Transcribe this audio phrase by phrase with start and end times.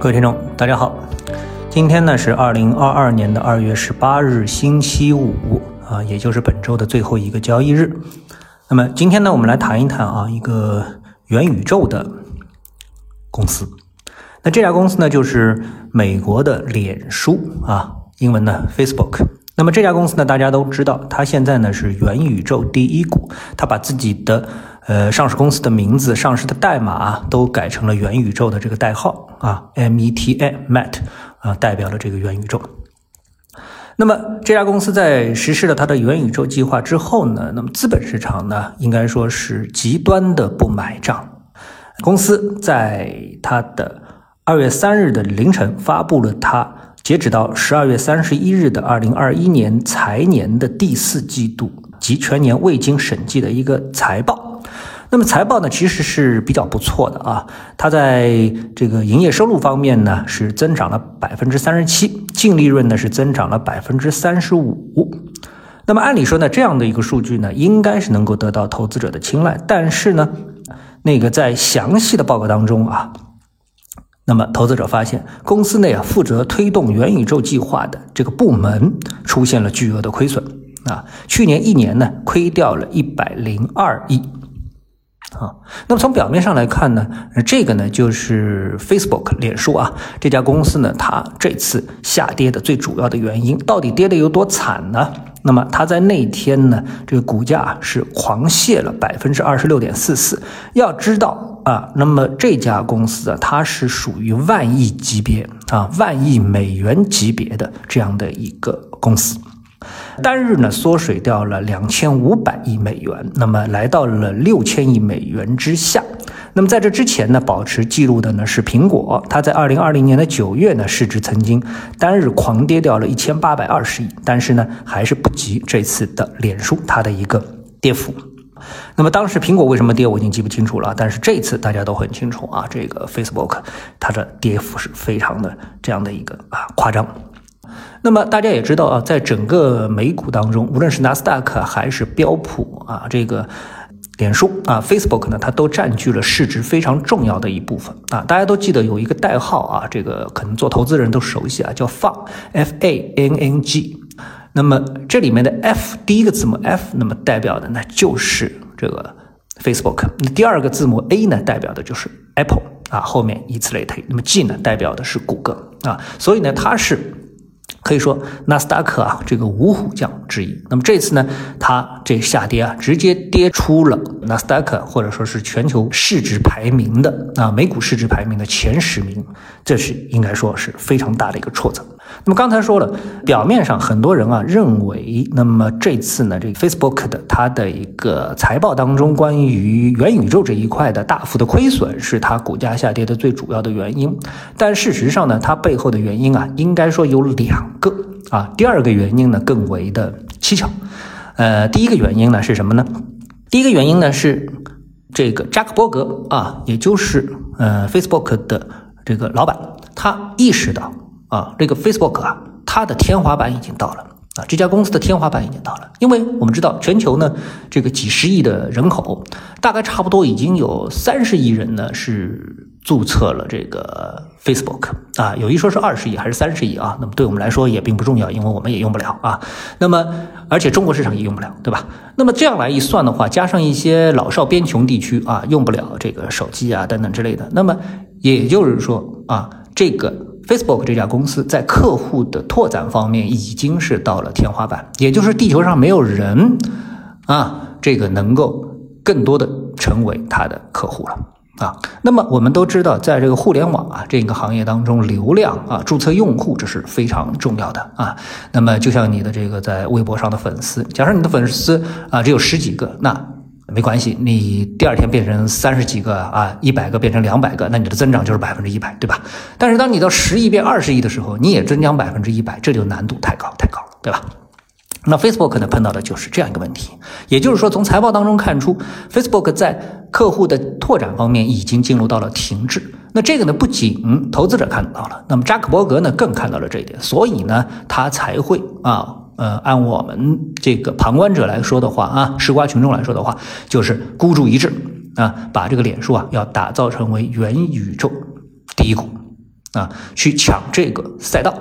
[0.00, 0.96] 各位听众，大家好，
[1.68, 7.92] 今天呢是二零二二年的二月十八日，星期五啊，也就是本周的最后一个交易日。
[8.68, 10.84] 那么今天呢，我们来谈一谈啊，一个
[11.26, 12.08] 元宇宙的
[13.32, 13.68] 公司。
[14.44, 19.26] 那这家公司呢，就是美国的脸书啊，英文呢 Facebook。
[19.56, 24.48] 那么这家公司呢，大家都知道，它现在呢是元宇宙第一股，它把自己的
[24.86, 30.94] 呃上市公司的名字、上市的代码都改成了元宇宙的这个代号啊，M E T A Met
[31.40, 32.60] 啊，代表了这个元宇宙。
[33.96, 41.28] 那么这家公司在实施了它的元宇宙计划之后呢，那么资本市场呢，应该说是极端的不买账。
[42.02, 43.12] 公司在
[43.42, 44.02] 它的
[44.44, 46.74] 二月三日的凌晨发布了它。
[47.00, 54.47] 截止到十二月三十一日的二零二一年财年的第四季度及全年未经审计的一个财报，
[55.10, 65.10] 那么财报呢其实是比较不错的啊，它在这个营业收入方面呢是增长了百分之三十七，净利润呢是增长了百分之三十五。
[65.86, 70.28] 那么按理说呢，这样的一个数据呢应该是能够得到投资者的青睐，但是呢，
[71.02, 73.12] 那个在详细的报告当中啊。
[74.26, 78.92] 那么，投资者发现公司内啊负责推动元宇宙计划的这个部门
[79.24, 80.44] 出现了巨额的亏损
[80.84, 84.22] 啊，去年一年呢亏掉了一百零二亿
[85.36, 85.52] 啊。
[85.86, 87.06] 那么从表面上来看呢，
[87.44, 95.12] 这个呢就是 Facebook 脸书啊这家公司呢它这次下跌的最主要的原因，到底跌的有多惨呢？
[95.42, 100.42] 那么它在那天呢这个股价是狂泻了百分之二十六点四四。
[100.74, 101.46] 要知道。
[101.64, 109.38] 啊，那么这家公司啊，它是属于万亿级别啊，万亿美元级别的这样的一个公司，
[110.22, 116.02] 单日呢缩水掉了两千五百亿美元，那么来到了六千亿美元之下。
[116.54, 121.62] 那么在这之前呢，保持记录的呢是苹果，它在二零二零年的九月呢，市值曾经
[121.98, 127.40] 单日狂跌掉了一千八百二十亿，但是呢，还是不及这次的脸书它的一个
[127.80, 128.12] 跌幅。
[128.96, 130.92] 那么当时苹果为什么跌，我已经记不清楚了。
[130.96, 133.58] 但是这次大家都很清楚啊，这个 Facebook
[134.00, 137.06] 它的跌幅是非常的这样的一个啊夸张。
[138.02, 143.46] 那么大家也知道啊，在整个美股当中，无论是纳斯达克还是标普啊，这个
[144.18, 148.24] 脸书啊 Facebook 呢，它都占据了市值非常重要的一部分啊。
[148.28, 154.00] 大家都记得有一个代号啊，这个可能做投资人都熟悉啊，叫 FANG，F A N N G。
[154.52, 159.14] 那么这里面的 F 第一个字母 F，那么代表的呢就是这个
[159.62, 160.04] Facebook。
[160.20, 164.04] 那第二个字母 A 呢，代表的就是 Apple 啊，后面以此类推。
[164.08, 166.96] 那么 G 呢，代表的是谷歌啊，所以呢，它是。
[167.88, 170.62] 可以说纳斯达克啊，这个五虎将之一。
[170.68, 171.26] 那么这次呢，
[171.58, 179.24] 它这下跌啊，直接跌出了纳斯达克或者说是全球市值排名的啊，美股市值排名的前十名，
[179.64, 181.82] 这是应该说是非常大的一个挫折。
[182.24, 182.92] 那么刚才说了，
[183.24, 194.18] 表面上很多人啊认为，那么这次呢，这个 Facebook 的它的一个财报当中关于元宇宙这一块的大幅的亏损，是它股价下跌的最主要的原因。
[194.56, 197.68] 但事实上呢，它背后的原因啊，应该说有两。
[197.80, 197.94] 个
[198.30, 200.68] 啊，第二个原因呢更为的蹊跷，
[201.36, 202.84] 呃，第一个原因呢是什么呢？
[203.50, 204.52] 第一个原因呢是
[205.14, 208.66] 这个扎克伯格啊，也就是呃 Facebook 的
[209.04, 209.56] 这个老板，
[209.94, 210.92] 他意识到
[211.28, 214.00] 啊，这个 Facebook 啊，它的天花板已经到了
[214.36, 217.34] 啊，这家公司的天花板已经到了，因为我们知道全球呢
[217.70, 219.24] 这个几十亿的人口，
[219.60, 222.64] 大概差不多已经有三十亿人呢是。
[222.84, 226.96] 注册了这个 Facebook 啊，有一说是二十亿还是三十亿啊？
[226.98, 229.38] 那么对我们来说也并不重要，因为我们也用不了啊。
[229.78, 230.06] 那么
[230.48, 231.84] 而且中国市场也用不了，对吧？
[232.16, 237.46] 那么这样来一算的话，加上一些老少边穷地区啊，用不了这个手机啊等等之类的。
[237.52, 237.76] 那么
[238.22, 240.10] 也就是说啊，这个
[240.48, 246.56] Facebook 这家公司在客户的拓展方面已经是到了天花板，也就是地球上没有人
[247.26, 248.64] 啊，这个能够
[249.04, 251.18] 更多的成为他的客户了。
[251.58, 258.16] 啊，那么我们都知道，在这个互联网啊这个行业当中，流量啊，注册用户这是非常重要的啊。
[258.52, 263.12] 那么就像你的这个在微博上的粉丝，假设你的粉丝啊只有十几个，那
[263.72, 269.20] 没关系，你第二天变成三十几个啊，一百个变成两百个，那你的增长就是百分之一百，对吧？
[269.58, 274.24] 但是当你到十亿变二十亿的时候，你也增长百分之一百，这就难度太高太高了，对吧？
[275.04, 276.90] 那 Facebook 呢碰到的就是这样一个问题，
[277.28, 278.76] 也就是说，从财报当中看出
[279.10, 279.78] ，Facebook 在
[280.10, 282.82] 客户的拓展方面已经进入到了停滞。
[283.12, 293.38] 那这个呢，不仅投资者看到了，那么扎克伯格呢更看到了这一点，所以呢，他才会啊，呃，按我们这个旁观者来说的话啊，吃瓜群众来说的话，
[293.68, 294.70] 就是孤注一掷
[295.14, 298.12] 啊，把这个脸书啊要打造成为元宇宙
[298.76, 299.08] 第一股。
[299.74, 301.54] 啊，去抢这个赛道。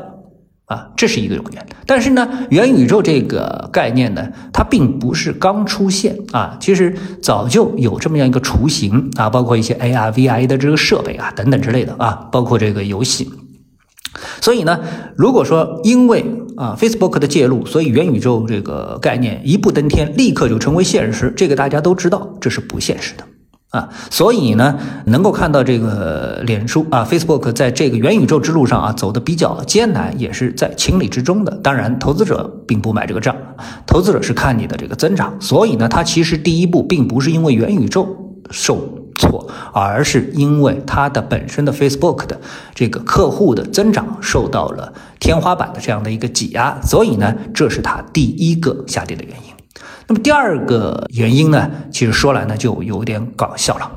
[0.66, 1.66] 啊，这是一个重点。
[1.86, 13.30] 但是呢，元宇宙这个概念呢，它并不是刚出现啊，其实早就有这么样一个雏形啊，包括一些 AR、VR 的这个设备啊，等等之类的啊，包括这个游戏。
[14.42, 14.80] 所以呢，
[15.16, 16.26] 如果说因为
[16.56, 23.24] 啊 Facebook 的介入，所以元宇宙这个概念一步登天，立刻就成为现实，这个大家都知道，这是不现实的。
[23.72, 31.54] 啊，所以呢，能够看到这个脸书啊，Facebook 在这个元宇宙之路上啊走的比较艰难，也是在情理之中的。
[31.62, 33.36] 当然，投资者并不买这个账，
[33.86, 35.36] 投资者是看你的这个增长。
[35.42, 38.08] 所以呢，它其实第一步并不是因为元宇宙
[38.52, 38.78] 受
[39.18, 42.40] 错，而是因为它的本身的 Facebook 的
[42.74, 46.80] 这个客户的增长受到了天花板的这样的一个挤压。
[46.82, 49.54] 所以呢，这是它第一个下跌的原因。
[50.08, 53.92] 那么第二个原因呢，其实说来呢就有点搞笑了。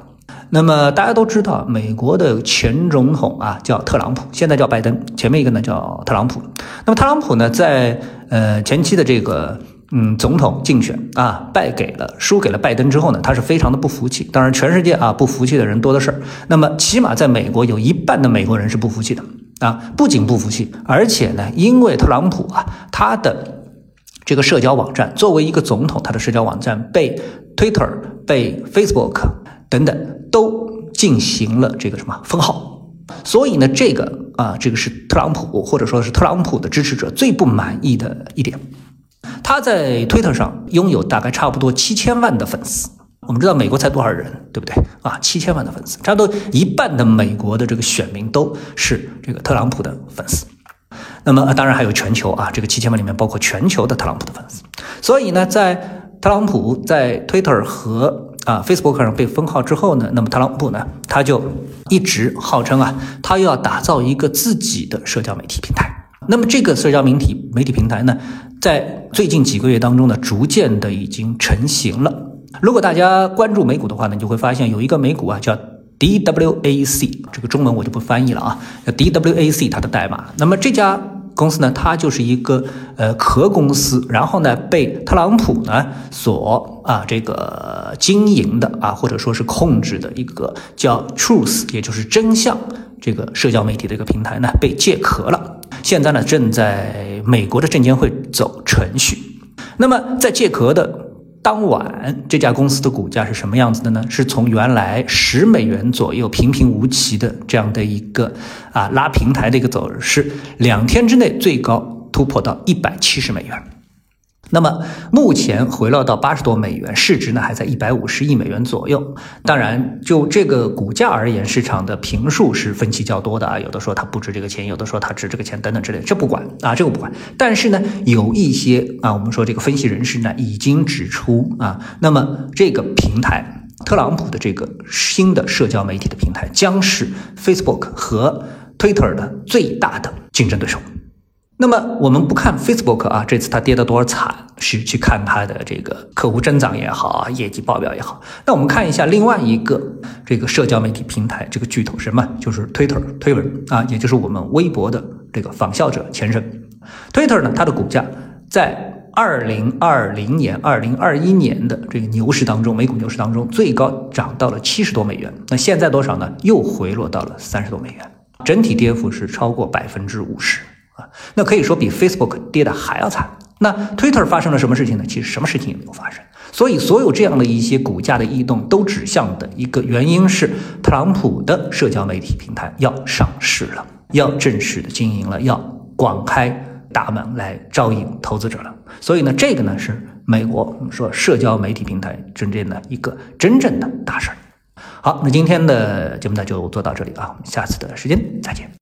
[0.52, 6.42] 那么大家都知道，美国的前总统啊叫特朗普，现在叫拜登，前面一个呢叫特朗普。
[6.84, 8.00] 那么特朗普呢，在
[8.30, 9.56] 呃前期的这个
[9.92, 14.24] 嗯总统竞选啊败给了输给了拜登之后呢，他是非常的不服气。
[14.24, 16.22] 当然，全世界啊不服气的人多的是。
[16.48, 19.22] 那么起码在美国有一半的美国人是不服气的
[19.60, 23.56] 啊，不仅不服气，而且呢，因为特朗普啊他的。
[24.22, 27.20] 这个社交网站作为一个总统，他的社交网站被
[27.56, 27.90] Twitter、
[28.24, 29.22] 被 Facebook
[29.68, 32.92] 等等都进行了这个什么封号，
[33.24, 38.60] 所以呢，这个啊，这个是特朗普或者说是特朗普的支持者最不满意的一点。
[39.42, 42.88] 他在 Twitter 上拥有大概差不多七千万的粉丝，
[43.26, 45.18] 我们知道美国才多少人，对不对啊？
[45.20, 50.46] 七千万的粉丝，差不多一半的美国的这个选民都是这个特朗普的粉丝。
[51.24, 54.62] 那么当然还有全球啊，这个七千万里面包括全球的特朗普的粉丝。
[55.02, 55.74] 所以呢，在
[56.20, 61.42] 特朗普在 Twitter 和啊 Facebook 上被封号之后呢，那么特朗普呢，他就
[61.90, 65.88] 一直号称啊，他又要打造一个自己的社交媒体平台。
[66.28, 68.16] 那么这个社交媒体媒体平台呢，
[68.60, 72.12] 在最近几个月当中呢，逐渐的已经成型了。
[72.60, 75.58] 如果大家关注美股的话呢，你就会发现有一个美股啊叫。
[76.00, 80.24] DWAC 这个中文我就不翻译了啊，DWAC 它的代码。
[80.38, 80.98] 那么这家
[81.34, 82.64] 公司呢，它就是一个
[82.96, 92.56] 呃壳公司，然后呢被特朗普呢所啊这个经营的啊或者说是控制的一个叫 Truth，也就是真相
[92.98, 99.18] 这个社交媒体的一个平台呢被借壳了，现在呢正在美国的证监会走程序。
[99.76, 101.06] 那么在借壳的。
[101.42, 104.04] 当晚这家公司的股价是什么样子的呢？
[104.10, 108.30] 是从原来十美元左右平平无奇的这样的一个
[108.72, 113.58] 啊拉平台的一个走势，两天之内最高突破到一百七十美元。
[114.50, 119.14] 那么目前回落到八十多美元，市值呢还在一百五十亿美元左右。
[119.44, 123.58] 当然，就这个股价而言，市场的评述是分歧较多的啊。
[123.58, 126.00] 有的说它不值这个钱，有的说它值这个钱，等等之类。
[126.00, 127.12] 这不管啊，这个不管。
[127.36, 137.08] 但是呢，有一些啊，我们说这个分析人士呢已经指出啊，那么这个平台，特朗普的这个新的社交媒体的平台，将是
[137.40, 138.44] Facebook 和
[138.78, 140.78] Twitter 的最大的竞争对手。
[141.62, 148.18] 那么我们不看 Facebook 啊，这次它跌得多少惨，是去看它的这个客户增长也好啊，业绩报表也好。
[148.46, 149.78] 那我们看一下另外一个
[150.24, 152.26] 这个社交媒体平台这个巨头什么？
[152.40, 155.04] 就是 Twitter 推文啊，也就是我们微博的
[155.34, 156.42] 这个仿效者前身。
[157.12, 158.02] Twitter 呢，它的股价
[158.48, 165.30] 在二零二零年、二零二一年的这个牛市当中，美股牛市当中最高涨到了七十多美元。
[165.48, 166.32] 那现在多少呢？
[166.40, 168.10] 又回落到了三十多美元，
[168.46, 170.62] 整体跌幅是超过百分之五十。
[171.34, 173.28] 那可以说比 Facebook 跌的还要惨。
[173.62, 175.04] 那 Twitter 发生了什么事情呢？
[175.06, 176.22] 其实什么事情也没有发生。
[176.50, 180.50] 所以所有这样的一些股价的异动，都指向的一个原因是，
[180.82, 185.56] 特朗普的社交媒体平台要上市了，要正式的经营了，要
[185.94, 186.48] 广开
[186.90, 188.74] 大门来招引投资者了。
[188.98, 194.36] 所以呢，这个呢是美国我们说社交媒体平台真正的一个真正的大事儿。
[195.02, 198.79] 好，那今天的节目呢就做到这里啊，我们下次的时间再见。